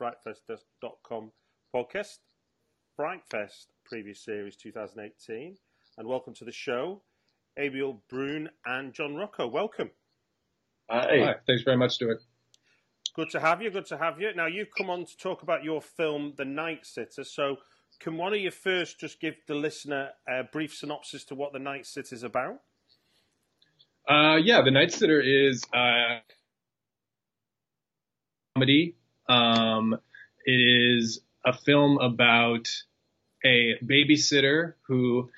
[0.00, 1.30] frightfest.com
[1.74, 2.18] podcast,
[2.98, 5.56] Frightfest previous series 2018,
[5.98, 7.02] and welcome to the show,
[7.58, 9.46] Abiel Bruhn and John Rocco.
[9.46, 9.90] Welcome.
[10.90, 11.18] Hi.
[11.18, 11.34] Hi.
[11.46, 12.22] Thanks very much, Stuart.
[13.14, 13.70] Good to have you.
[13.70, 14.34] Good to have you.
[14.34, 17.24] Now you've come on to talk about your film, The Night Sitter.
[17.24, 17.56] So,
[18.00, 21.58] can one of you first just give the listener a brief synopsis to what The
[21.58, 22.60] Night Sitter is about?
[24.08, 26.18] Uh, yeah, The Night Sitter is uh,
[28.56, 28.94] comedy
[29.28, 29.98] um,
[30.44, 32.68] it is a film about
[33.44, 35.30] a babysitter who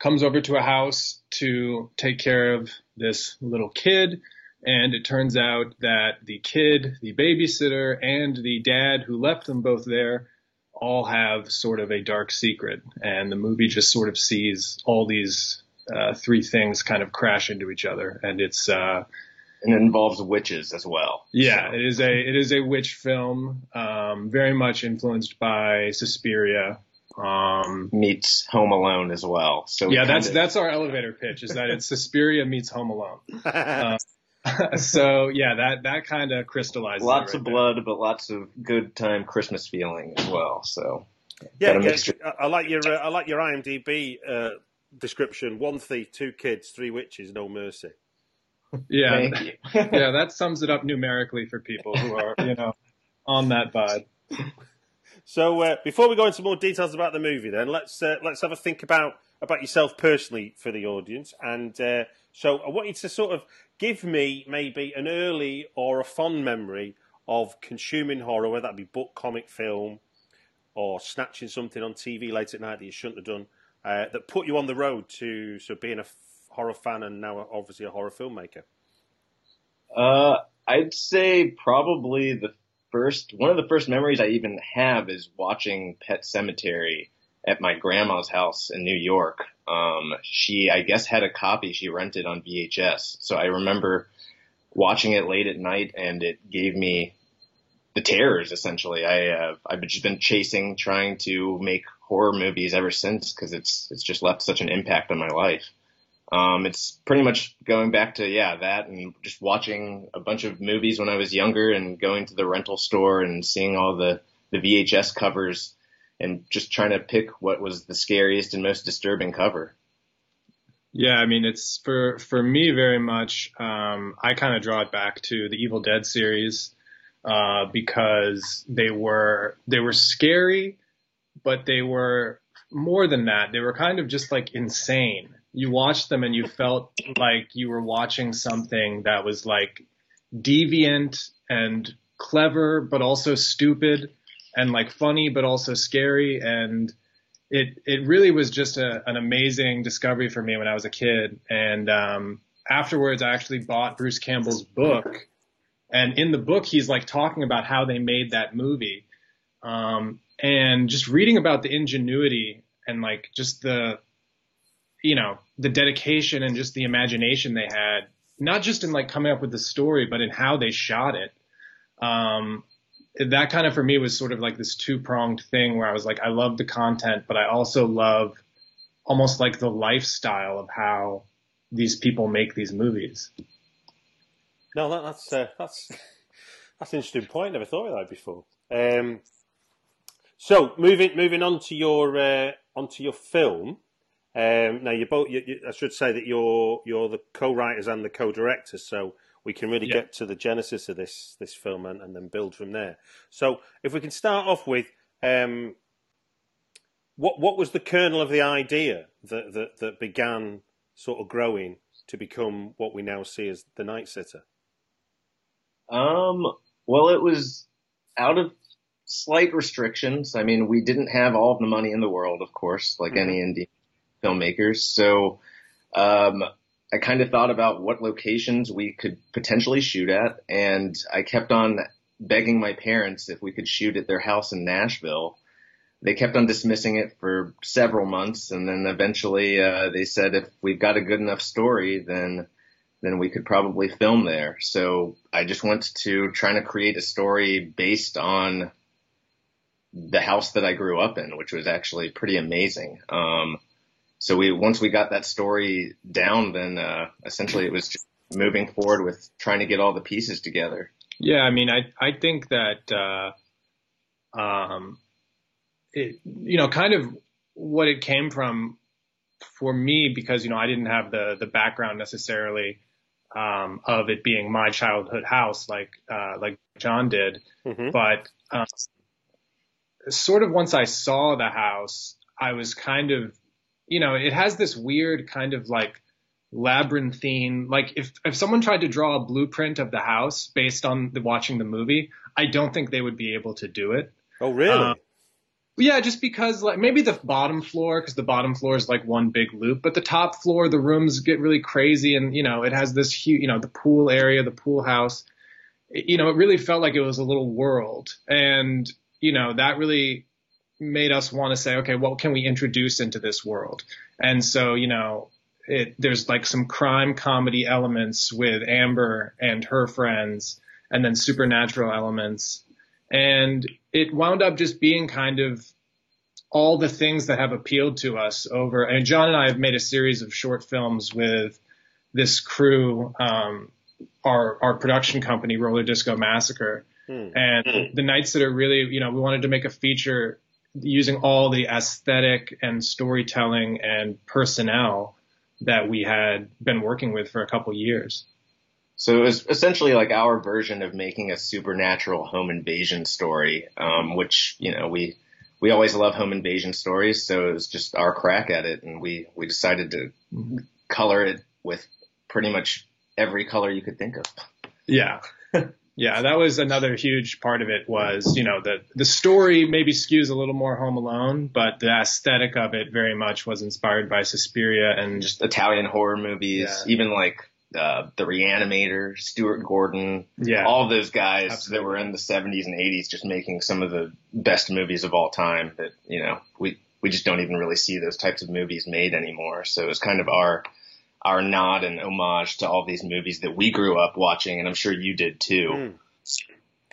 [0.00, 4.20] comes over to a house to take care of this little kid.
[4.64, 9.60] And it turns out that the kid, the babysitter, and the dad who left them
[9.60, 10.28] both there
[10.72, 12.82] all have sort of a dark secret.
[13.02, 17.50] And the movie just sort of sees all these uh, three things kind of crash
[17.50, 18.20] into each other.
[18.22, 19.04] And it's, uh,
[19.62, 21.24] and it involves witches as well.
[21.32, 21.74] Yeah, so.
[21.74, 26.78] it is a it is a witch film, um, very much influenced by Suspiria.
[27.16, 29.66] Um, meets Home Alone as well.
[29.66, 30.34] So yeah, that's of...
[30.34, 33.18] that's our elevator pitch is that it's Suspiria meets Home Alone.
[34.44, 37.06] Uh, so yeah, that that kind of crystallizes.
[37.06, 40.64] Lots right of blood, but lots of good time Christmas feeling as well.
[40.64, 41.06] So
[41.60, 41.96] yeah, yeah
[42.40, 44.50] I like your uh, I like your IMDb uh,
[44.98, 47.90] description: one thief, two kids, three witches, no mercy.
[48.88, 49.28] Yeah,
[49.74, 52.74] yeah, that sums it up numerically for people who are, you know,
[53.26, 54.06] on that vibe.
[55.24, 58.40] So uh, before we go into more details about the movie, then let's uh, let's
[58.42, 61.34] have a think about about yourself personally for the audience.
[61.40, 63.42] And uh, so I want you to sort of
[63.78, 66.96] give me maybe an early or a fond memory
[67.28, 70.00] of consuming horror, whether that be book, comic, film,
[70.74, 73.46] or snatching something on TV late at night that you shouldn't have done,
[73.84, 76.04] uh, that put you on the road to so being a
[76.52, 78.62] horror fan and now obviously a horror filmmaker?
[79.94, 80.36] Uh,
[80.66, 82.54] I'd say probably the
[82.90, 87.08] first one of the first memories I even have is watching Pet Sematary
[87.46, 89.44] at my grandma's house in New York.
[89.66, 94.08] Um, she, I guess, had a copy she rented on VHS, so I remember
[94.72, 97.14] watching it late at night, and it gave me
[97.94, 98.52] the terrors.
[98.52, 103.52] Essentially, I have I've just been chasing, trying to make horror movies ever since because
[103.52, 105.64] it's it's just left such an impact on my life.
[106.32, 110.62] Um, it's pretty much going back to yeah that and just watching a bunch of
[110.62, 114.22] movies when I was younger and going to the rental store and seeing all the
[114.50, 115.74] the VHS covers
[116.18, 119.76] and just trying to pick what was the scariest and most disturbing cover.
[120.94, 123.52] Yeah, I mean it's for for me very much.
[123.58, 126.74] Um, I kind of draw it back to the Evil Dead series
[127.26, 130.78] uh, because they were they were scary,
[131.44, 132.40] but they were
[132.70, 133.52] more than that.
[133.52, 137.68] They were kind of just like insane you watched them and you felt like you
[137.68, 139.82] were watching something that was like
[140.34, 144.10] deviant and clever, but also stupid
[144.56, 146.40] and like funny, but also scary.
[146.40, 146.92] And
[147.50, 150.90] it, it really was just a, an amazing discovery for me when I was a
[150.90, 151.40] kid.
[151.50, 155.28] And, um, afterwards I actually bought Bruce Campbell's book.
[155.90, 159.04] And in the book, he's like talking about how they made that movie.
[159.62, 163.98] Um, and just reading about the ingenuity and like just the,
[165.02, 168.06] you know, the dedication and just the imagination they had,
[168.38, 171.32] not just in like coming up with the story, but in how they shot it.
[172.00, 172.64] Um,
[173.16, 175.92] that kind of for me was sort of like this two pronged thing where I
[175.92, 178.34] was like, I love the content, but I also love
[179.04, 181.24] almost like the lifestyle of how
[181.70, 183.30] these people make these movies.
[184.74, 185.90] No, that, that's uh, that's
[186.78, 187.52] that's an interesting point.
[187.52, 188.44] Never thought of that before.
[188.70, 189.20] Um,
[190.38, 193.78] so moving moving on to your uh, onto your film.
[194.34, 195.28] Um, now you both.
[195.28, 199.14] You, you, I should say that you're you're the co-writers and the co-directors, so
[199.44, 199.94] we can really yeah.
[199.94, 202.96] get to the genesis of this this film and, and, then build from there.
[203.28, 204.86] So if we can start off with
[205.22, 205.74] um,
[207.16, 210.62] what what was the kernel of the idea that, that that began
[210.94, 211.76] sort of growing
[212.06, 214.44] to become what we now see as the Night Sitter?
[215.90, 216.42] Um.
[216.86, 217.68] Well, it was
[218.16, 218.52] out of
[219.04, 220.34] slight restrictions.
[220.34, 223.12] I mean, we didn't have all of the money in the world, of course, like
[223.12, 223.28] mm-hmm.
[223.28, 223.68] any indie
[224.22, 224.78] filmmakers.
[224.78, 225.40] So,
[225.94, 226.42] um,
[226.92, 231.50] I kind of thought about what locations we could potentially shoot at, and I kept
[231.50, 231.78] on
[232.20, 235.38] begging my parents if we could shoot at their house in Nashville.
[236.02, 240.48] They kept on dismissing it for several months, and then eventually uh, they said if
[240.60, 242.46] we've got a good enough story, then
[243.00, 244.58] then we could probably film there.
[244.60, 248.70] So I just went to trying to create a story based on
[249.92, 253.00] the house that I grew up in, which was actually pretty amazing.
[253.08, 253.58] Um,
[254.22, 258.68] so we once we got that story down, then uh, essentially it was just moving
[258.68, 260.92] forward with trying to get all the pieces together.
[261.18, 264.98] Yeah, I mean, I I think that uh, um,
[265.92, 267.18] it you know kind of
[267.54, 268.78] what it came from
[269.58, 272.78] for me because you know I didn't have the the background necessarily
[273.34, 277.90] um, of it being my childhood house like uh, like John did, mm-hmm.
[277.90, 278.66] but um,
[280.10, 283.36] sort of once I saw the house, I was kind of,
[283.92, 286.00] you know, it has this weird kind of like
[286.50, 291.10] labyrinthine, like if, if someone tried to draw a blueprint of the house based on
[291.12, 294.10] the, watching the movie, I don't think they would be able to do it.
[294.40, 294.72] Oh, really?
[294.72, 294.94] Um,
[295.76, 299.28] yeah, just because like maybe the bottom floor, because the bottom floor is like one
[299.28, 302.72] big loop, but the top floor, the rooms get really crazy, and you know it
[302.72, 305.24] has this huge, you know, the pool area, the pool house.
[305.90, 308.90] you know, it really felt like it was a little world, and
[309.20, 310.26] you know, that really
[310.82, 313.84] made us want to say, okay, what can we introduce into this world?
[314.18, 315.28] And so, you know,
[315.66, 321.92] it, there's like some crime comedy elements with Amber and her friends and then supernatural
[321.92, 322.64] elements.
[323.10, 325.64] And it wound up just being kind of
[326.50, 329.74] all the things that have appealed to us over, and John and I have made
[329.74, 331.58] a series of short films with
[332.12, 333.72] this crew, um,
[334.22, 336.84] our, our production company, Roller Disco Massacre.
[337.06, 337.28] Hmm.
[337.34, 340.38] And the the that are really, you know, we wanted to make a feature
[340.74, 345.16] using all the aesthetic and storytelling and personnel
[345.62, 348.24] that we had been working with for a couple years.
[348.96, 354.16] So it was essentially like our version of making a supernatural home invasion story, um,
[354.16, 355.16] which you know we
[355.60, 359.00] we always love home invasion stories, so it was just our crack at it, and
[359.00, 360.58] we we decided to mm-hmm.
[360.88, 361.86] color it with
[362.28, 364.24] pretty much every color you could think of.
[364.86, 365.20] Yeah.
[365.94, 369.92] Yeah, that was another huge part of it was, you know, the the story maybe
[369.92, 374.08] skews a little more Home Alone, but the aesthetic of it very much was inspired
[374.08, 376.92] by Suspiria and just Italian horror movies, yeah.
[376.92, 381.78] even like uh, the Reanimator, Stuart Gordon, yeah, all those guys Absolutely.
[381.78, 385.12] that were in the 70s and 80s, just making some of the best movies of
[385.12, 385.72] all time.
[385.76, 389.12] That you know, we we just don't even really see those types of movies made
[389.12, 389.64] anymore.
[389.64, 390.64] So it's kind of our
[391.24, 394.74] our nod and homage to all these movies that we grew up watching, and I'm
[394.74, 395.70] sure you did too.
[395.72, 395.94] Mm.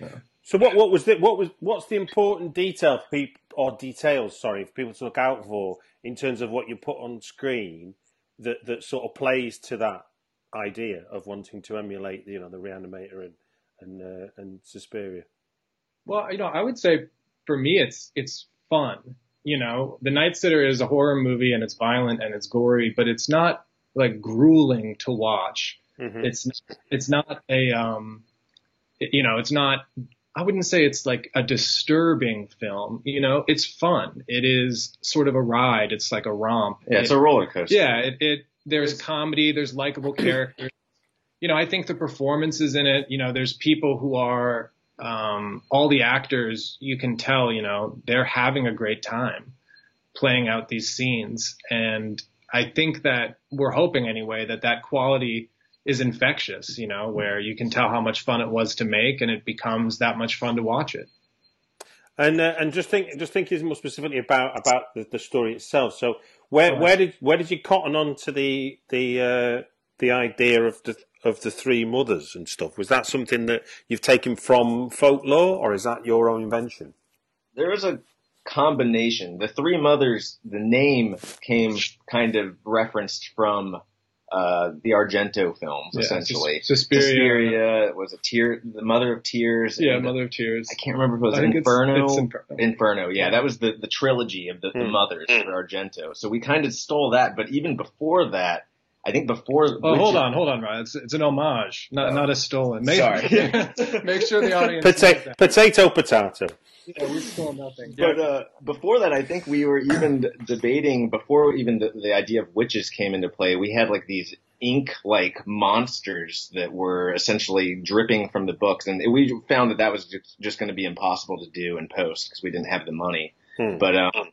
[0.02, 0.20] Yeah.
[0.44, 4.40] So what what was the, what was what's the important detail for people or details?
[4.40, 7.96] Sorry, for people to look out for in terms of what you put on screen
[8.40, 10.06] that that sort of plays to that
[10.56, 13.34] idea of wanting to emulate you know the Reanimator and
[13.82, 15.24] and uh, and Suspiria.
[16.06, 17.08] Well, you know, I would say
[17.46, 19.16] for me, it's it's fun.
[19.44, 22.94] You know, The Night Sitter is a horror movie and it's violent and it's gory,
[22.96, 23.66] but it's not
[24.00, 25.80] like grueling to watch.
[26.00, 26.26] Mm-hmm.
[26.26, 26.48] It's
[26.90, 28.24] it's not a um,
[29.00, 29.86] you know, it's not.
[30.36, 33.02] I wouldn't say it's like a disturbing film.
[33.04, 34.24] You know, it's fun.
[34.28, 35.92] It is sort of a ride.
[35.92, 36.80] It's like a romp.
[36.88, 37.76] Yeah, it's a roller coaster.
[37.76, 39.52] Yeah, it, it there's it's, comedy.
[39.52, 40.72] There's likable characters.
[41.42, 43.08] You know, I think the performances in it.
[43.10, 46.78] You know, there's people who are um, all the actors.
[46.80, 47.52] You can tell.
[47.52, 49.54] You know, they're having a great time
[50.16, 52.22] playing out these scenes and
[52.54, 55.50] I think that we're hoping anyway that that quality
[55.86, 59.22] is infectious, you know, where you can tell how much fun it was to make
[59.22, 61.10] and it becomes that much fun to watch it.
[62.18, 65.94] And uh, and just think just thinking more specifically about about the, the story itself.
[65.94, 66.16] So
[66.50, 69.62] where where did where did you cotton on to the the uh,
[70.00, 72.78] the idea of the of the three mothers and stuff?
[72.78, 76.94] Was that something that you've taken from folklore, or is that your own invention?
[77.56, 78.00] There is a
[78.46, 79.38] combination.
[79.38, 81.78] The Three Mothers, the name came
[82.10, 83.76] kind of referenced from
[84.32, 86.60] uh, the Argento films, Yeah, essentially.
[86.62, 87.02] Sus- Suspiria.
[87.02, 89.80] Suspiria was a tear, the Mother of Tears.
[89.80, 90.70] Yeah, and Mother of Tears.
[90.72, 92.06] I can't remember if it was I think it's- Inferno.
[92.06, 92.46] it's Inferno.
[92.60, 94.92] Inferno, yeah, that was the, the trilogy of the, the Hmm.
[94.92, 96.16] mothers for Argento.
[96.16, 98.68] So we kind of stole that, but even before that,
[99.10, 99.68] I think before.
[99.84, 100.82] Oh, hold on, hold on, Ryan.
[100.82, 102.14] It's, it's an homage, not Oh.
[102.16, 102.84] not a stolen.
[102.86, 103.22] Make, Sorry.
[104.04, 105.38] make sure the audience knows Potato, that.
[105.38, 106.48] potato, potato.
[106.86, 107.94] Yeah, we stole nothing.
[107.98, 112.42] But uh, before that, I think we were even debating before even the, the idea
[112.42, 113.56] of witches came into play.
[113.56, 119.40] We had like these ink-like monsters that were essentially dripping from the books, and we
[119.48, 122.42] found that that was just, just going to be impossible to do in post because
[122.44, 123.34] we didn't have the money.
[123.58, 123.78] Hmm.
[123.78, 124.30] But um,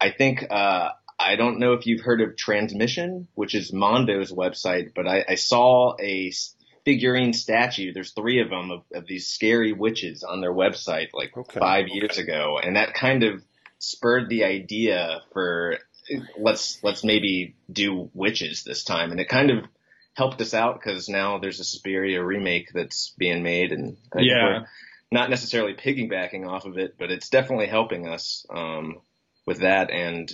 [0.00, 4.94] I think uh, I don't know if you've heard of Transmission, which is Mondo's website,
[4.94, 6.32] but I, I saw a
[6.84, 7.92] figurine statue.
[7.92, 11.60] There's three of them of, of these scary witches on their website like Okay.
[11.60, 13.44] five years ago, and that kind of
[13.78, 15.78] spurred the idea for
[16.38, 19.64] let's let's maybe do witches this time, and it kind of
[20.14, 24.64] helped us out because now there's a Suspiria remake that's being made, and I Yeah.
[25.12, 29.00] not necessarily piggybacking off of it, but it's definitely helping us um,
[29.46, 29.90] with that.
[29.90, 30.32] And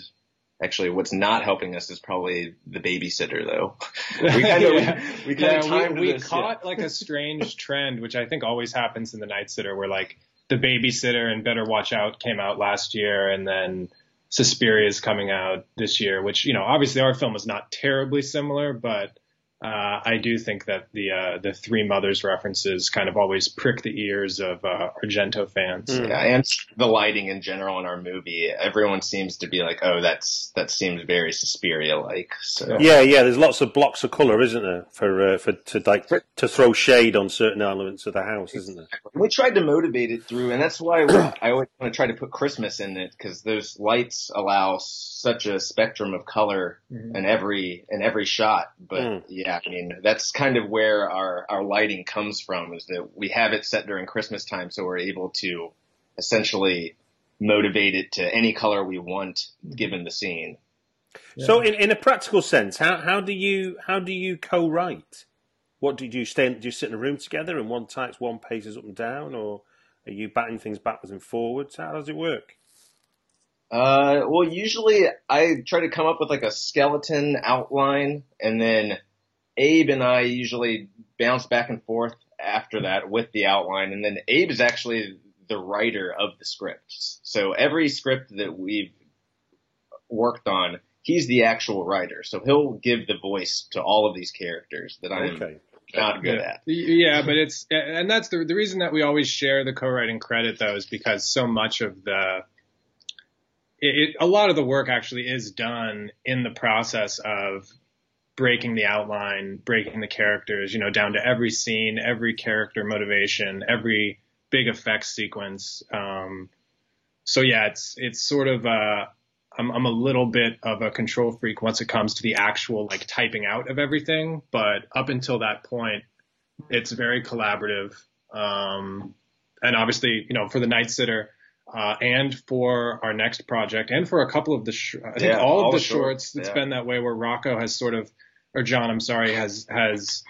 [0.63, 3.77] actually, what's not helping us is probably the babysitter, though.
[4.23, 5.03] we kind of Yeah.
[5.27, 6.29] we, we kind of yeah, timed we, we this, yeah.
[6.29, 9.89] caught like a strange trend, which I think always happens in the Night Sitter, where
[9.89, 10.17] like
[10.49, 13.89] the babysitter and Better Watch Out came out last year, and then
[14.29, 16.23] Suspiria is coming out this year.
[16.23, 19.19] Which you know, obviously our film is not terribly similar, but
[19.65, 23.83] uh, I do think that the uh, the Three Mothers references kind of always prick
[23.83, 25.89] the ears of uh, Argento fans.
[25.91, 26.09] Mm.
[26.09, 26.45] Yeah, and
[26.77, 30.71] the lighting in general in our movie, everyone seems to be like, "Oh, that's that
[30.71, 33.23] seems very Suspiria-like." So Yeah, yeah.
[33.23, 36.49] There's lots of blocks of colour, isn't there, for uh, for to like For- to
[36.49, 38.89] throw shade on certain elements of the house, isn't there?
[39.15, 41.03] we tried to motivate it through, and that's why
[41.41, 45.47] I always want to try to put Christmas in it because those lights allow such
[45.47, 47.17] a spectrum of color Mhm.
[47.17, 48.67] in every in every shot.
[48.79, 49.23] But Mm.
[49.29, 53.29] yeah, I mean that's kind of where our our lighting comes from is that we
[53.31, 55.71] have it set during Christmas time, so we're able to
[56.19, 56.97] essentially
[57.39, 60.57] motivate it to any color we want given the scene.
[61.39, 65.27] So, in, in a practical sense, how, how do you how do you co-write?
[65.81, 66.49] What do you stay?
[66.53, 69.35] Do you sit in a room together and one types one paces up and down,
[69.35, 69.63] or
[70.07, 71.77] are you batting things backwards and forwards?
[71.77, 72.57] How does it work?
[73.71, 78.99] Uh, well, usually I try to come up with like a skeleton outline, and then
[79.57, 84.19] Abe and I usually bounce back and forth after that with the outline, and then
[84.29, 86.95] Abe is actually the writer of the script.
[87.23, 88.93] So every script that we've
[90.09, 92.23] worked on, he's the actual writer.
[92.23, 95.59] So he'll give the voice to all of these characters that I'm Okay.
[95.95, 96.51] not good yeah.
[96.51, 96.61] at.
[96.67, 100.59] Yeah, but it's and that's the the reason that we always share the co-writing credit
[100.59, 102.41] though is because so much of the
[103.79, 107.69] it, it, a lot of the work actually is done in the process of
[108.37, 113.65] breaking the outline, breaking the characters, you know, down to every scene, every character motivation,
[113.69, 115.83] every big effects sequence.
[115.93, 116.51] Um,
[117.25, 119.07] so yeah, it's it's sort of uh,
[119.59, 122.87] I'm I'm a little bit of a control freak once it comes to the actual
[122.91, 126.05] like typing out of everything, but up until that point,
[126.71, 127.95] it's very collaborative.
[128.33, 129.15] Um,
[129.63, 131.31] and obviously, you know, for the Night Sitter,
[131.73, 135.23] uh, and for our next project, and for a couple of the, sh- I think
[135.23, 136.55] Yeah, all, all of the shorts, shorts, it's yeah.
[136.55, 138.11] been that way where Rocco has sort of,
[138.57, 140.25] or John, I'm sorry, has has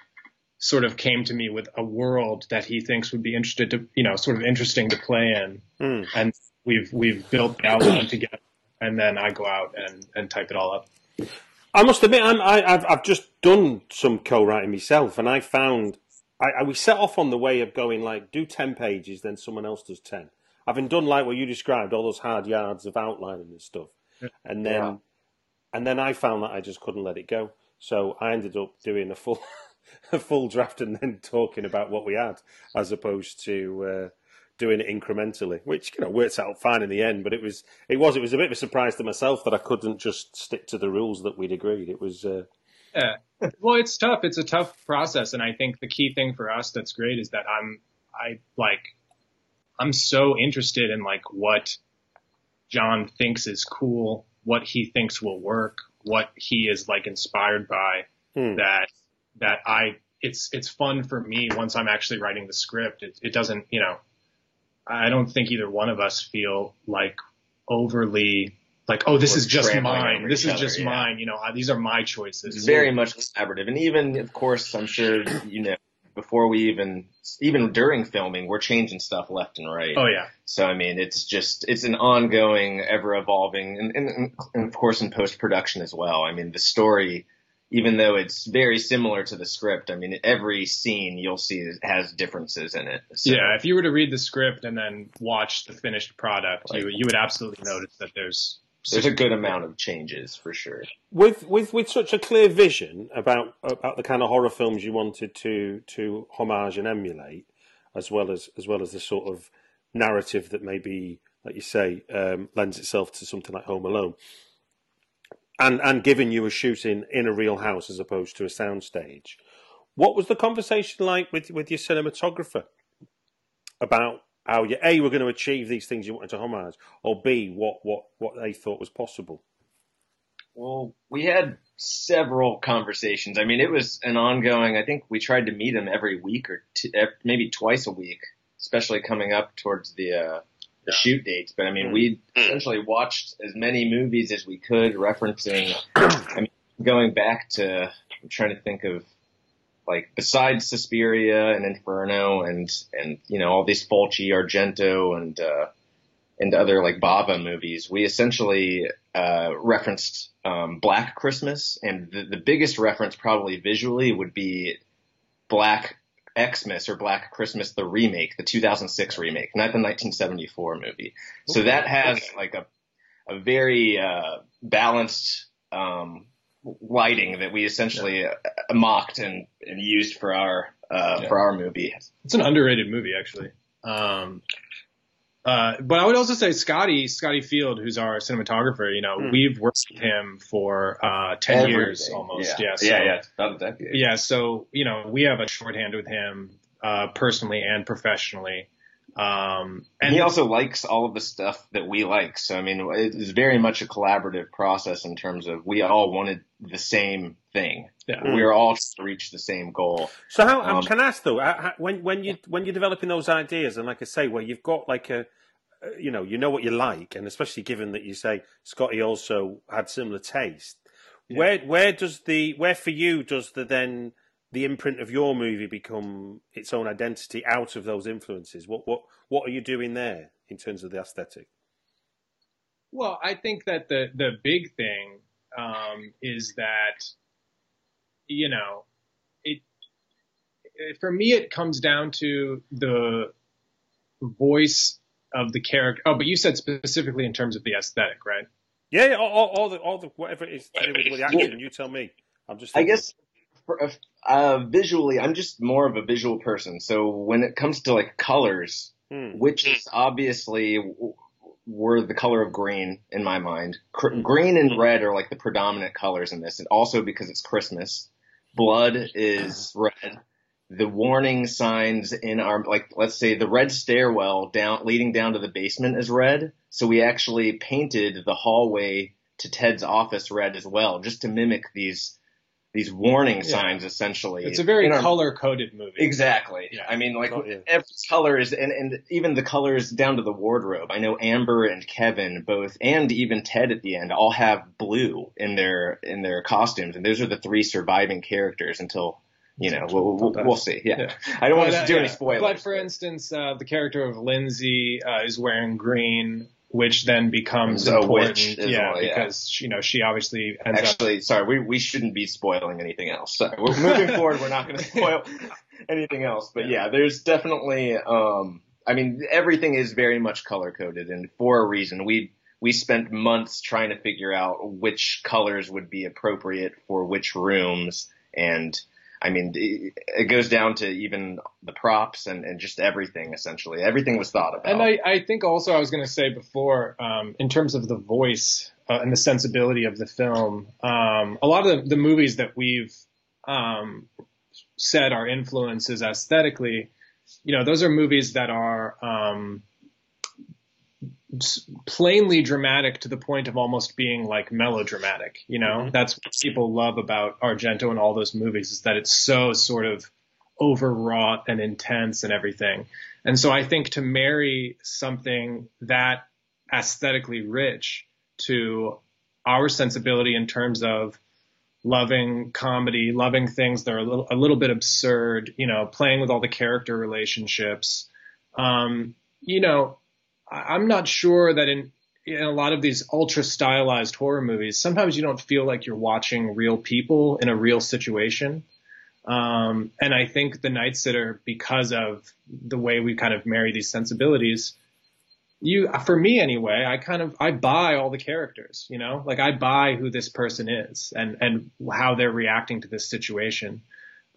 [0.58, 3.86] sort of came to me with a world that he thinks would be interested to,
[3.94, 6.04] you know, sort of interesting to play in, Hmm.
[6.14, 8.38] and we've we've built the outline together,
[8.80, 10.88] and then I go out and and type it all up.
[11.74, 15.98] I must admit, I'm, I, I've, I've just done some co-writing myself, and I found
[16.40, 19.36] I, I we set off on the way of going like do ten pages, then
[19.36, 20.30] someone else does ten.
[20.66, 23.88] Having done like what you described, all those hard yards of outlining and stuff,
[24.44, 24.96] and then Yeah.
[25.74, 27.52] and then I found that I just couldn't let it go.
[27.78, 29.40] So I ended up doing a full
[30.12, 32.40] a full draft and then talking about what we had,
[32.74, 34.08] as opposed to uh,
[34.58, 37.24] doing it incrementally, which you know worked out fine in the end.
[37.24, 39.54] But it was it was it was a bit of a surprise to myself that
[39.54, 41.88] I couldn't just stick to the rules that we'd agreed.
[41.88, 42.44] It was uh,
[42.94, 43.16] Yeah.
[43.60, 44.20] Well, it's tough.
[44.22, 47.30] It's a tough process, and I think the key thing for us that's great is
[47.30, 47.80] that I'm
[48.14, 48.96] I like
[49.78, 51.76] I'm so interested in like what
[52.68, 58.06] John thinks is cool, what he thinks will work, what he is like inspired by
[58.36, 58.56] Hmm.
[58.56, 58.88] that
[59.40, 63.02] that I it's it's fun for me once I'm actually writing the script.
[63.02, 63.96] It, it doesn't, you know,
[64.86, 67.16] I don't think either one of us feel like
[67.66, 68.54] overly
[68.88, 70.28] like, oh, this is just mine.
[70.28, 70.84] This is other, just yeah.
[70.84, 71.18] mine.
[71.18, 72.56] You know, I, these are my choices.
[72.56, 75.76] It's very much collaborative, and even of course, I'm sure you know
[76.16, 77.06] before we even
[77.40, 79.94] even during filming, we're changing stuff left and right.
[79.96, 80.26] Oh yeah.
[80.44, 85.00] So I mean, it's just it's an ongoing, ever evolving, and, and, and of course
[85.00, 86.22] in post production as well.
[86.22, 87.26] I mean, the story
[87.70, 92.12] even though it's very similar to the script, I mean, every scene you'll see has
[92.12, 93.02] differences in it.
[93.14, 96.70] So, yeah, if you were to read the script and then watch the finished product,
[96.70, 100.52] like, you you would absolutely notice that there's there's a good amount of changes for
[100.52, 100.84] sure.
[101.10, 104.92] With with with such a clear vision about about the kind of horror films you
[104.92, 107.46] wanted to to homage and emulate,
[107.94, 109.50] as well as as well as the sort of
[109.94, 114.14] narrative that maybe, like you say, um, lends itself to something like Home Alone
[115.58, 119.36] and and giving you a shooting in a real house as opposed to a soundstage.
[119.94, 122.64] What was the conversation like with with your cinematographer
[123.80, 127.20] about how you a were going to achieve these things you wanted to homage, or
[127.20, 129.42] b what what what they thought was possible?
[130.54, 133.38] Well, we had several conversations.
[133.38, 134.76] I mean, it was an ongoing.
[134.76, 138.20] I think we tried to meet him every week or t- maybe twice a week,
[138.58, 140.40] especially coming up towards the uh,
[140.86, 142.42] the shoot dates, but I mean, we mm.
[142.42, 145.74] essentially watched as many movies as we could, referencing.
[145.96, 146.50] I mean,
[146.82, 149.04] going back to, I'm trying to think of
[149.86, 155.66] like besides Suspiria and Inferno and and you know all these Fulci, Argento, and uh,
[156.38, 162.36] and other like Bava movies, we essentially uh, referenced um, Black Christmas, and the, the
[162.36, 164.76] biggest reference probably visually would be
[165.48, 165.96] Black
[166.38, 171.14] Xmas or Black Christmas, the remake, the 2006 remake, not the 1974 movie.
[171.46, 172.66] So that has like a
[173.28, 176.26] a very uh, balanced um,
[176.80, 178.34] lighting that we essentially yeah.
[178.44, 181.28] uh, mocked and, and used for our uh, yeah.
[181.28, 181.94] for our movie.
[182.24, 183.50] It's an underrated movie, actually.
[183.84, 184.42] Um,
[185.44, 189.30] uh, but I would also say Scotty, Scotty Field, who's our cinematographer, you know, mm.
[189.30, 191.78] we've worked with him for, uh, 10 Everything.
[191.78, 192.58] years almost.
[192.58, 192.66] Yeah.
[192.70, 192.74] Yeah.
[192.74, 193.22] So, yeah, yeah.
[193.38, 193.88] About a decade.
[193.92, 194.16] Yeah.
[194.16, 196.50] So, you know, we have a shorthand with him,
[196.82, 198.68] uh, personally and professionally.
[199.16, 202.36] Um, and he also likes all of the stuff that we like.
[202.36, 206.42] So, I mean, it's very much a collaborative process in terms of we all wanted
[206.60, 207.88] the same thing.
[208.06, 208.34] Yeah.
[208.34, 210.10] We were all to reach the same goal.
[210.28, 211.40] So, how um, can I ask though,
[211.78, 214.86] when when you when you're developing those ideas, and like I say, where you've got
[214.86, 215.26] like a
[215.82, 219.02] uh, you know, you know what you like, and especially given that you say Scotty
[219.02, 220.76] also had similar taste.
[221.28, 221.38] Yeah.
[221.38, 224.12] Where where does the where for you does the then
[224.56, 228.66] the imprint of your movie become its own identity out of those influences?
[228.66, 231.46] What what what are you doing there in terms of the aesthetic?
[232.90, 235.18] Well, I think that the the big thing
[235.58, 237.04] um, is that
[238.28, 238.86] you know
[239.44, 239.60] it
[241.00, 243.32] for me it comes down to the
[244.22, 244.98] voice
[245.34, 246.00] of the character.
[246.06, 248.46] Oh, but you said specifically in terms of the aesthetic, right?
[248.90, 251.60] Yeah, yeah all, all, the all the whatever it is to do with the action.
[251.60, 252.10] You tell me.
[252.48, 252.72] I'm just.
[252.72, 252.90] Thinking.
[252.90, 253.25] I guess for,
[254.26, 256.80] uh, visually, I'm just more of a visual person.
[256.80, 259.38] So when it comes to like colors, hmm.
[259.38, 260.78] which is obviously
[261.66, 263.76] were the color of green in my mind.
[263.92, 264.22] Cr- hmm.
[264.22, 268.08] green and red are like the predominant colors in this, and also because it's Christmas,
[268.54, 270.20] blood is red
[270.68, 275.38] the warning signs in our like let's say the red stairwell down leading down to
[275.38, 280.66] the basement is red so we actually painted the hallway to Ted's office red as
[280.66, 282.18] well just to mimic these
[282.76, 283.42] these warning yeah.
[283.42, 286.86] signs essentially it's a very color coded movie exactly yeah.
[286.88, 287.56] i mean like oh, yeah.
[287.66, 291.64] every color is and, and even the colors down to the wardrobe i know amber
[291.64, 296.22] and kevin both and even ted at the end all have blue in their in
[296.22, 299.20] their costumes and those are the three surviving characters until
[299.58, 300.82] you know, we'll, we'll, we'll see.
[300.84, 300.98] Yeah.
[300.98, 301.14] yeah.
[301.40, 302.00] I don't want to do yeah.
[302.00, 302.42] any spoilers.
[302.42, 307.86] But for instance, uh, the character of Lindsay uh, is wearing green, which then becomes
[307.86, 308.58] a important.
[308.58, 311.22] yeah, well, yeah, because you know she obviously ends Actually, up...
[311.22, 313.36] sorry, we we shouldn't be spoiling anything else.
[313.36, 314.40] Sorry, we're moving forward.
[314.40, 315.22] We're not going to spoil
[315.88, 316.50] anything else.
[316.54, 317.96] But yeah, there's definitely.
[317.96, 322.04] Um, I mean, everything is very much color coded, and for a reason.
[322.04, 327.34] We we spent months trying to figure out which colors would be appropriate for which
[327.34, 328.78] rooms and
[329.20, 333.82] I mean, it goes down to even the props and, and just everything essentially.
[333.82, 334.70] Everything was thought about.
[334.70, 337.88] And I, I think also I was going to say before, um, in terms of
[337.88, 341.96] the voice uh, and the sensibility of the film, um, a lot of the, the
[341.96, 342.94] movies that we've
[343.48, 344.08] um,
[344.76, 346.90] said are influences aesthetically,
[347.42, 349.62] you know, those are movies that are um,
[351.86, 355.38] plainly dramatic to the point of almost being like melodramatic.
[355.48, 355.90] You know, mm-hmm.
[355.90, 359.86] that's what people love about Argento and all those movies is that it's so sort
[359.86, 360.08] of
[360.60, 362.86] overwrought and intense and everything.
[363.24, 366.24] And so I think to marry something that
[366.72, 368.06] aesthetically rich
[368.46, 368.98] to
[369.44, 371.18] our sensibility in terms of
[371.84, 376.20] loving comedy, loving things that are a little, a little bit absurd, you know, playing
[376.20, 378.08] with all the character relationships.
[378.58, 379.98] Um, you know,
[380.50, 381.92] I'm not sure that in
[382.26, 385.94] in a lot of these ultra stylized horror movies, sometimes you don't feel like you're
[385.94, 388.64] watching real people in a real situation.
[389.24, 393.72] Um, and I think the Night Sitter, because of the way we kind of marry
[393.72, 394.74] these sensibilities,
[395.60, 399.38] you, for me anyway, I kind of, I buy all the characters, you know, like
[399.38, 403.82] I buy who this person is and, and how they're reacting to this situation.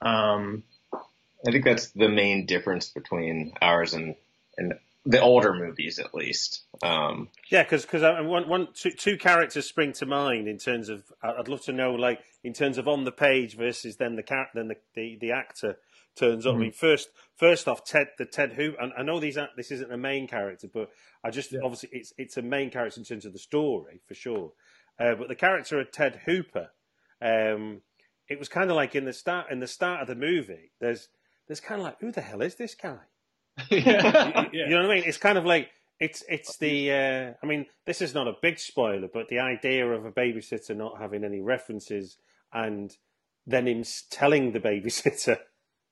[0.02, 4.16] Um, I think that's the main difference between ours and,
[4.58, 4.74] and
[5.10, 6.66] the older movies, at least.
[6.84, 10.88] Um, yeah, because because I one, one, two, two characters spring to mind in terms
[10.88, 14.24] of I'd love to know like in terms of on the page versus then the
[14.24, 15.80] cat then the, the, the actor
[16.16, 16.52] turns up.
[16.52, 16.60] Mm-hmm.
[16.60, 19.92] I mean, first first off, Ted the Ted who and I know these this isn't
[19.92, 20.90] a main character, but
[21.24, 21.62] I just yeah.
[21.64, 24.52] obviously it's it's a main character in terms of the story for sure.
[25.00, 26.70] Uh, but the character of Ted Hooper,
[27.20, 27.82] um,
[28.28, 30.72] it was kind of like in the start in the start of the movie.
[30.80, 31.10] There's
[31.48, 33.00] there's kind of like who the hell is this guy?
[33.70, 34.46] Yeah.
[34.52, 35.04] you, know what I mean?
[35.06, 35.70] It's kind of like
[36.00, 39.88] it's it's the uh, I mean this is not a big spoiler, but the idea
[39.88, 42.18] of a babysitter not having any references
[42.54, 42.96] and
[43.46, 45.38] then him telling the babysitter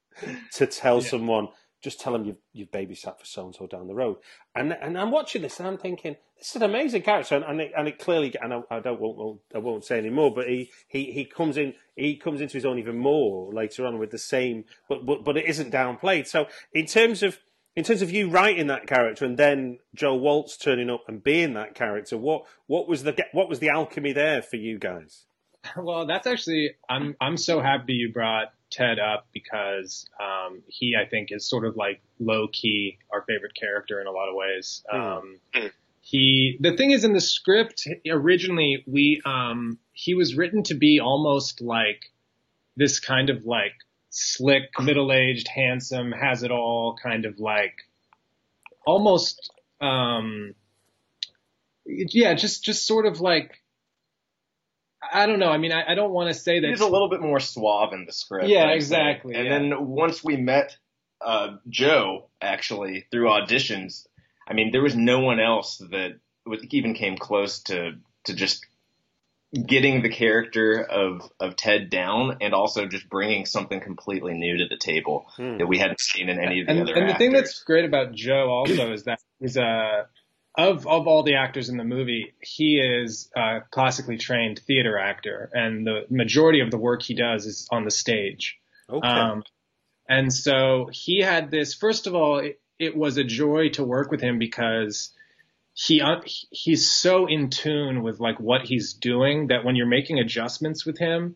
[0.54, 1.10] to tell yeah.
[1.10, 1.50] someone
[1.82, 4.18] just tell them you've, you've babysat for so and so down the road.
[4.56, 7.62] And and I'm watching this and I'm thinking this is an amazing character and, and
[7.62, 10.48] it, and it clearly and I, I don't won't, I won't say any more, but
[10.48, 14.12] he, he he comes in he comes into his own even more later on with
[14.12, 16.28] the same but but but it isn't downplayed.
[16.28, 17.40] So in terms of
[17.78, 21.54] in terms of you writing that character and then Joe Walz turning up and being
[21.54, 25.26] that character, what what was the what was the alchemy there for you guys?
[25.76, 31.08] Well, that's actually I'm I'm so happy you brought Ted up because um, he I
[31.10, 34.84] think is sort of like low key our favorite character in a lot of ways.
[34.92, 35.18] Mm.
[35.18, 40.74] Um, he the thing is in the script originally we um, he was written to
[40.74, 42.12] be almost like
[42.78, 43.74] this kind of like
[44.10, 47.76] slick, middle aged, handsome, has it all kind of like
[48.86, 50.54] almost um
[51.86, 53.62] yeah, just just sort of like
[55.13, 55.50] I don't know.
[55.50, 57.93] I mean, I, I don't want to say that he's a little bit more suave
[57.93, 58.50] in the script.
[58.50, 59.36] Yeah, exactly.
[59.36, 59.52] And yeah.
[59.52, 60.76] then once we met
[61.22, 64.08] uh, Joe, actually through auditions,
[64.48, 67.93] I mean, there was no one else that was, even came close to
[68.26, 68.65] to just
[69.54, 74.68] getting the character of of Ted down and also just bringing something completely new to
[74.68, 75.58] the table hmm.
[75.58, 76.94] that we hadn't seen in any of the and, other.
[76.94, 77.14] And actors.
[77.14, 80.08] the thing that's great about Joe also is that he's a
[80.58, 85.50] of of all the actors in the movie, he is a classically trained theater actor,
[85.54, 88.58] and the majority of the work he does is on the stage.
[88.90, 89.08] Okay.
[89.08, 89.44] Um,
[90.10, 91.74] and so he had this.
[91.74, 95.14] First of all, it, it was a joy to work with him because
[95.80, 100.18] he uh, he's so in tune with like what he's doing that when you're making
[100.18, 101.36] adjustments with him,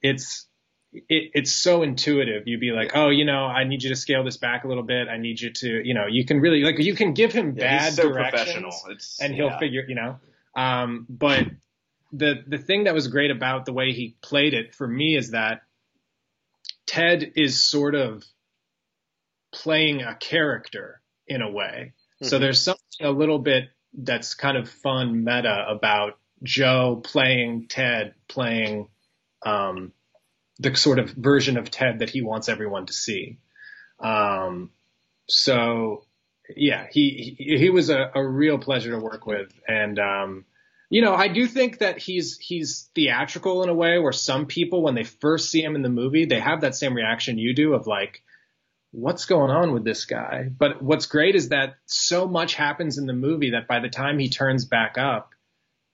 [0.00, 0.46] it's
[0.92, 2.44] it, it's so intuitive.
[2.46, 4.84] You'd be like, oh, you know, I need you to scale this back a little
[4.84, 5.08] bit.
[5.08, 7.78] I need you to, you know, you can really like you can give him yeah,
[7.78, 9.58] bad so directions, and he'll yeah.
[9.58, 10.20] figure, you know.
[10.54, 11.46] Um, but
[12.12, 15.32] the the thing that was great about the way he played it for me is
[15.32, 15.62] that
[16.86, 18.22] Ted is sort of
[19.52, 21.94] playing a character in a way.
[22.22, 22.26] Mm-hmm.
[22.26, 28.14] So there's something a little bit that's kind of fun meta about Joe playing Ted,
[28.28, 28.88] playing
[29.44, 29.92] um,
[30.58, 33.38] the sort of version of Ted that he wants everyone to see.
[33.98, 34.70] Um,
[35.28, 36.04] so
[36.56, 39.52] yeah, he, he, he was a, a, real pleasure to work with.
[39.68, 40.44] And, um,
[40.88, 44.82] you know, I do think that he's, he's theatrical in a way where some people,
[44.82, 47.74] when they first see him in the movie, they have that same reaction you do
[47.74, 48.22] of like,
[48.92, 50.48] what's going on with this guy?
[50.56, 54.18] But what's great is that so much happens in the movie that by the time
[54.18, 55.30] he turns back up,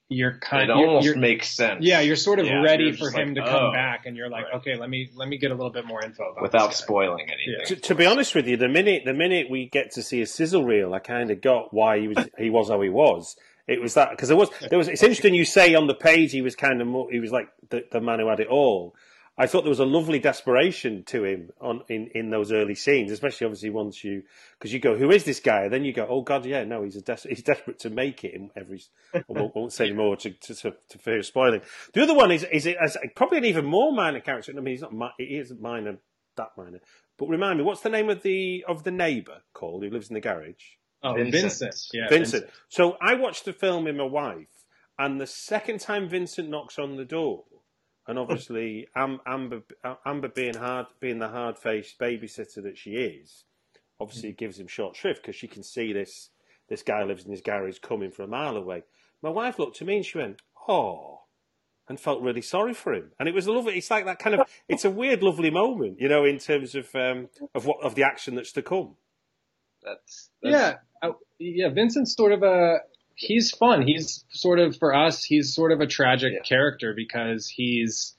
[0.09, 1.85] you're kind of it almost you're, makes sense.
[1.85, 4.31] Yeah, you're sort of yeah, ready for him like, to come oh, back, and you're
[4.31, 4.55] like, right.
[4.57, 6.43] okay, let me let me get a little bit more info about that.
[6.43, 7.57] without spoiling anything.
[7.59, 7.65] Yeah.
[7.65, 10.27] To, to, be honest with you, the minute the minute we get to see a
[10.27, 13.37] sizzle reel, I kind of got why he was he was how he was.
[13.67, 14.87] It was that because there was there was.
[14.87, 17.49] It's interesting you say on the page he was kind of more, he was like
[17.71, 18.95] the, the man who had it all.
[19.39, 23.13] I thought there was a lovely desperation to him on in, in those early scenes,
[23.13, 24.23] especially obviously once you
[24.59, 25.65] because you go, who is this guy?
[25.65, 28.25] And then you go, oh god, yeah, no, he's a des- he's desperate to make
[28.25, 28.83] it in every.
[29.15, 31.61] I won't, won't say more to, to, to, to fear spoiling.
[31.93, 34.53] The other one is is it as probably an even more minor character.
[34.53, 35.99] I mean, he's not he isn't minor
[36.37, 36.81] that minor.
[37.19, 40.15] But remind me, what's the name of the of the neighbour called who lives in
[40.15, 40.77] the garage?
[41.03, 41.43] Oh, Vincent.
[41.43, 41.75] Vincent.
[41.93, 42.45] Yeah, Vincent.
[42.45, 42.61] Vincent.
[42.69, 44.65] So I watched the film with my wife,
[44.99, 47.45] and the second time Vincent knocks on the door
[48.07, 49.63] and obviously Amber
[50.05, 53.45] Amber being hard being the hard faced babysitter that she is,
[54.01, 54.39] obviously mm.
[54.39, 56.31] gives him short shrift because she can see this
[56.69, 58.83] this guy lives in his garage coming from a mile away.
[59.23, 61.23] My wife looked at me and she went, "Oh,"
[61.89, 63.13] and felt really sorry for him.
[63.19, 63.77] And it was a lovely.
[63.79, 64.49] It's like that kind of.
[64.69, 68.03] It's a weird, lovely moment, you know, in terms of um, of what of the
[68.03, 68.97] action that's to come.
[69.83, 70.53] That's, that's...
[70.53, 71.69] yeah, uh, yeah.
[71.69, 72.79] Vincent's sort of a
[73.17, 73.83] he's fun.
[73.83, 75.25] He's sort of for us.
[75.25, 76.43] He's sort of a tragic yeah.
[76.43, 78.15] character because he's.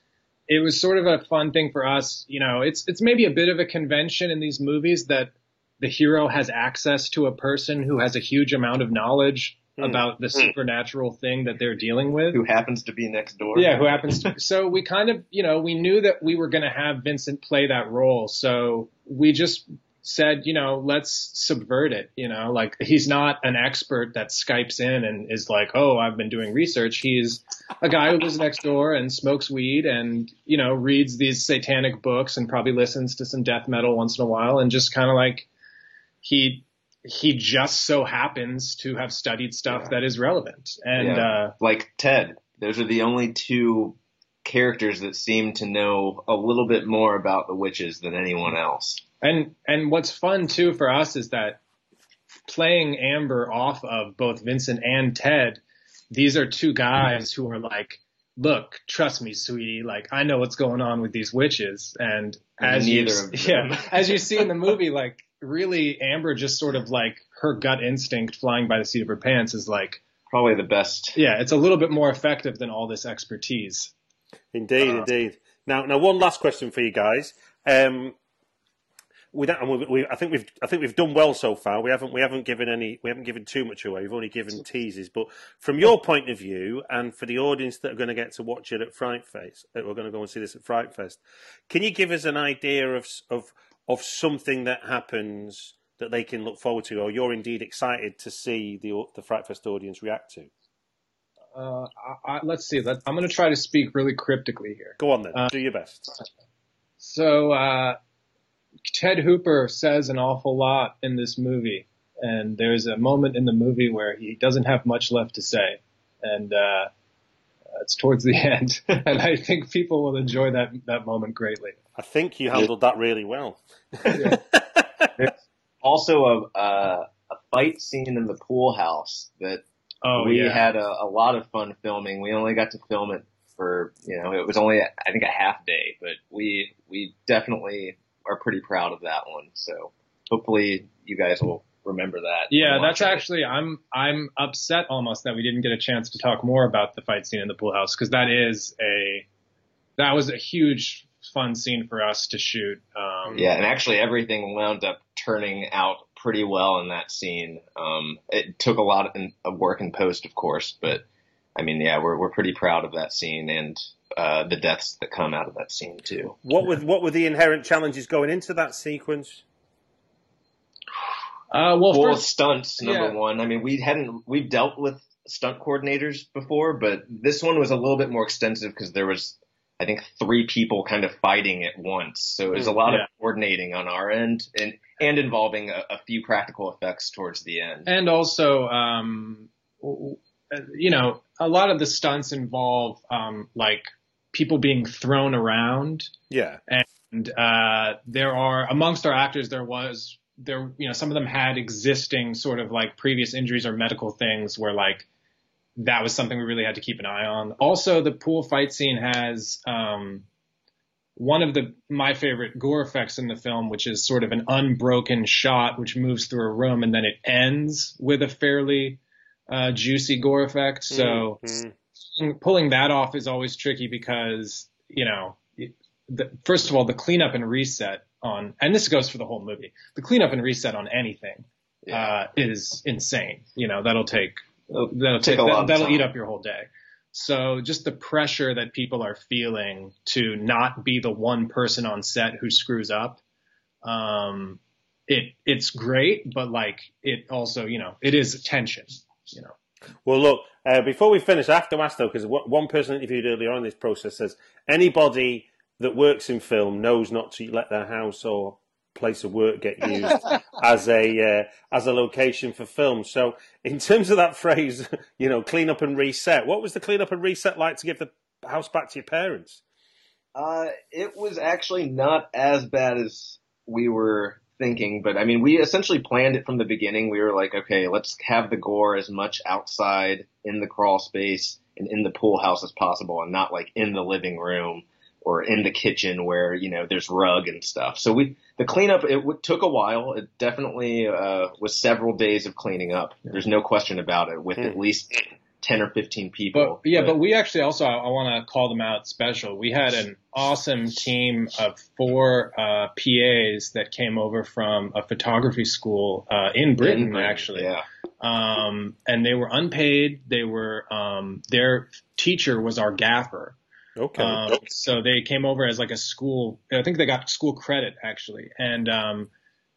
[0.50, 2.26] It was sort of a fun thing for us.
[2.28, 5.32] You know, it's it's maybe a bit of a convention in these movies that
[5.80, 9.88] the hero has access to a person who has a huge amount of knowledge mm.
[9.88, 10.32] about the mm.
[10.32, 12.34] supernatural thing that they're dealing with.
[12.34, 13.60] Who happens to be next door.
[13.60, 14.40] Yeah, who happens to.
[14.40, 17.42] so we kind of, you know, we knew that we were going to have Vincent
[17.42, 18.28] play that role.
[18.28, 19.70] So we just
[20.08, 22.12] said, you know, let's subvert it.
[22.16, 26.16] You know, like he's not an expert that Skypes in and is like, oh, I've
[26.16, 27.00] been doing research.
[27.00, 27.44] He's
[27.82, 32.02] a guy who lives next door and smokes weed and, you know, reads these satanic
[32.02, 35.10] books and probably listens to some death metal once in a while and just kind
[35.10, 35.50] of like
[36.22, 36.64] he
[37.04, 39.90] he just so happens to have studied stuff yeah.
[39.92, 40.70] that is relevant.
[40.84, 41.22] And yeah.
[41.22, 43.98] uh, like Ted, those are the only two
[44.46, 49.02] characters that seem to know a little bit more about the witches than anyone else.
[49.22, 51.62] And and what's fun too for us is that
[52.48, 55.60] playing Amber off of both Vincent and Ted,
[56.12, 58.00] these are two guys who are like,
[58.38, 61.96] look, trust me, sweetie, like I know what's going on with these witches.
[62.00, 66.60] And as Neither you, yeah, as you see in the movie, like really Amber just
[66.60, 70.02] sort of like her gut instinct flying by the seat of her pants is like
[70.30, 71.14] probably the best.
[71.16, 73.94] Yeah, it's a little bit more effective than all this expertise.
[74.54, 75.38] Indeed, uh, indeed.
[75.66, 77.34] Now, now one last question for you guys.
[77.66, 78.14] Um,
[79.34, 81.82] we don't, we, we, I think we've I think we've done well so far.
[81.82, 84.02] We haven't we haven't given any we haven't given too much away.
[84.02, 85.10] We've only given teases.
[85.10, 85.28] But
[85.60, 88.44] from your point of view, and for the audience that are going to get to
[88.44, 90.96] watch it at Fright Fest, that we're going to go and see this at Fright
[90.96, 91.20] Fest,
[91.70, 93.52] can you give us an idea of of
[93.88, 98.32] of something that happens that they can look forward to, or you're indeed excited to
[98.32, 100.46] see the the Fright Fest audience react to?
[101.56, 101.88] Uh,
[102.26, 102.82] I, I, let's see.
[102.82, 104.96] Let, I'm going to try to speak really cryptically here.
[105.00, 105.34] Go on then.
[105.36, 106.32] Uh, Do your best.
[106.98, 107.96] So uh,
[108.94, 111.88] Ted Hooper says an awful lot in this movie,
[112.22, 115.82] and there's a moment in the movie where he doesn't have much left to say,
[116.22, 116.88] and uh,
[117.82, 121.72] it's towards the end, and I think people will enjoy that that moment greatly.
[121.96, 123.60] I think you handled that really well.
[125.82, 129.64] also a, a, a fight scene in the pool house that
[130.04, 130.54] oh, we yeah.
[130.54, 132.22] had a, a lot of fun filming.
[132.22, 135.28] We only got to film it for you know it was only I think a
[135.28, 139.50] half day, but we we definitely are pretty proud of that one.
[139.54, 139.92] So
[140.30, 142.48] hopefully you guys will remember that.
[142.52, 146.44] Yeah, that's actually I'm I'm upset almost that we didn't get a chance to talk
[146.44, 149.28] more about the fight scene in the pool house because that is a
[149.98, 152.82] that was a huge fun scene for us to shoot.
[152.96, 157.62] Um, yeah, and actually everything wound up turning out pretty well in that scene.
[157.76, 161.06] Um, it took a lot of work in post, of course, but
[161.58, 163.78] I mean, yeah, we're we're pretty proud of that scene and
[164.16, 166.36] uh, the deaths that come out of that scene too.
[166.44, 169.44] What were what were the inherent challenges going into that sequence?
[171.52, 173.14] Uh, well, well first, stunts number yeah.
[173.14, 173.40] one.
[173.40, 177.76] I mean, we hadn't we've dealt with stunt coordinators before, but this one was a
[177.76, 179.38] little bit more extensive because there was
[179.80, 182.22] I think three people kind of fighting at once.
[182.22, 183.04] So it was a lot yeah.
[183.04, 187.62] of coordinating on our end and and involving a, a, few practical effects towards the
[187.62, 187.84] end.
[187.86, 189.50] And also, um,
[190.76, 193.84] you know, a lot of the stunts involve um, like
[194.32, 196.04] people being thrown around.
[196.30, 196.58] Yeah.
[196.68, 201.26] And uh, there are amongst our actors there was there you know some of them
[201.26, 205.08] had existing sort of like previous injuries or medical things where like
[205.78, 207.54] that was something we really had to keep an eye on.
[207.54, 210.24] Also, the pool fight scene has um,
[211.16, 214.46] one of the my favorite gore effects in the film, which is sort of an
[214.48, 219.00] unbroken shot which moves through a room and then it ends with a fairly
[219.50, 220.84] uh, juicy gore effect.
[220.84, 222.32] So mm-hmm.
[222.42, 225.36] pulling that off is always tricky because you know,
[226.10, 229.44] the, first of all, the cleanup and reset on, and this goes for the whole
[229.44, 231.44] movie, the cleanup and reset on anything
[231.86, 232.02] yeah.
[232.02, 233.42] uh, is insane.
[233.56, 234.36] You know, that'll take
[234.70, 236.64] that'll take, that, that'll eat up your whole day.
[237.12, 242.04] So just the pressure that people are feeling to not be the one person on
[242.04, 243.22] set who screws up,
[243.84, 244.60] um,
[245.08, 248.86] it it's great, but like it also, you know, it is tension,
[249.34, 249.56] you know.
[250.06, 253.26] Well, look, uh, before we finish, I have to ask though, because one person interviewed
[253.26, 254.36] earlier on in this process says
[254.68, 258.58] anybody that works in film knows not to let their house or
[258.96, 260.24] place of work get used
[260.64, 263.04] as a uh, as a location for film.
[263.04, 266.48] So, in terms of that phrase, you know, clean up and reset.
[266.48, 268.10] What was the clean up and reset like to give the
[268.46, 269.62] house back to your parents?
[270.36, 275.58] Uh, it was actually not as bad as we were thinking, but I mean, we
[275.60, 277.10] essentially planned it from the beginning.
[277.10, 281.60] We were like, okay, let's have the gore as much outside in the crawl space
[281.78, 284.84] and in the pool house as possible, and not like in the living room
[285.22, 287.98] or in the kitchen where you know there's rug and stuff.
[288.00, 290.14] So we the cleanup it w- took a while.
[290.14, 293.14] It definitely uh, was several days of cleaning up.
[293.24, 294.42] There's no question about it.
[294.44, 294.70] With Mm.
[294.70, 295.14] at least
[295.62, 296.80] ten or fifteen people.
[296.84, 299.58] But yeah, but we actually also I, I want to call them out special.
[299.58, 305.66] We had an awesome team of four uh, PAs that came over from a photography
[305.66, 307.64] school uh, in Britain, Britain, actually.
[307.64, 307.82] yeah.
[308.22, 310.22] Um, and they were unpaid.
[310.28, 313.56] They were um, their teacher was our gaffer.
[313.98, 314.22] Okay.
[314.22, 316.60] Um, so they came over as like a school.
[316.72, 319.30] I think they got school credit actually, and um,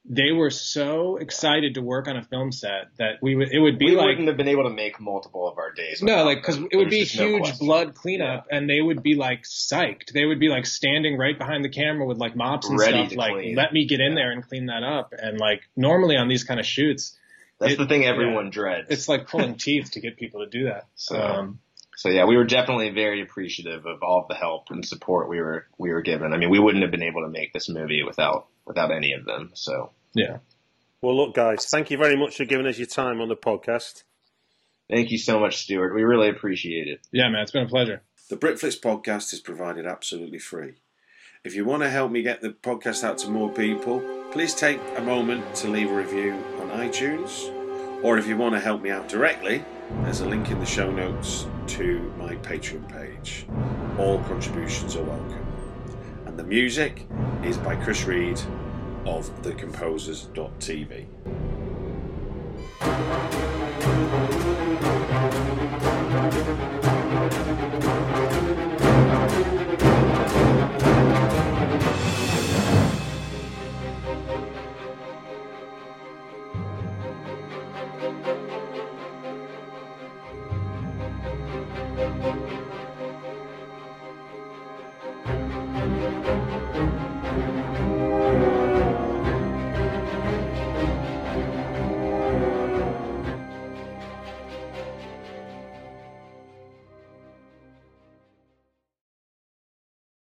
[0.07, 3.53] they were so excited to work on a film set that we would.
[3.53, 3.91] It would be like.
[3.93, 6.03] we like wouldn't have been able to make multiple of our days.
[6.03, 9.15] no, like because it would be just no huge blood cleanup, and they would be
[9.15, 10.13] like psyched.
[10.13, 13.19] They would be like standing right behind the camera with like mops and Ready stuff,
[13.19, 13.55] like clean.
[13.57, 15.13] let me get in there and clean that up.
[15.17, 17.17] And like normally on these kind of shoots,
[17.59, 18.89] That's it- the thing everyone dreads.
[18.91, 20.87] it's like pulling teeth to get people to do that.
[20.95, 21.59] So- Um,
[22.01, 25.39] So yeah, we were definitely very appreciative of all of the help and support we
[25.39, 26.33] were we were given.
[26.33, 29.27] I mean, we wouldn't have been able to make this movie without without any of
[29.27, 29.51] them.
[29.53, 30.39] So yeah.
[31.03, 34.05] well, look, guys, thank you very much for giving us your time on the podcast.
[34.91, 35.95] thank you so much, Stuart.
[35.95, 37.07] We really appreciate it.
[37.13, 38.01] Yeah, man, it's been a pleasure.
[38.31, 40.77] The Britflicks podcast is provided absolutely free.
[41.45, 44.01] If you want to help me get the podcast out to more people,
[44.33, 47.55] please take a moment to leave a review on iTunes.
[48.03, 49.67] Or if you want to help me out directly,
[50.03, 53.47] there's a link in the show notes to my Patreon page.
[53.99, 55.47] All contributions are welcome.
[56.27, 57.07] And the music
[57.45, 58.41] is by Chris Read
[59.05, 61.07] of thecomposers.tv.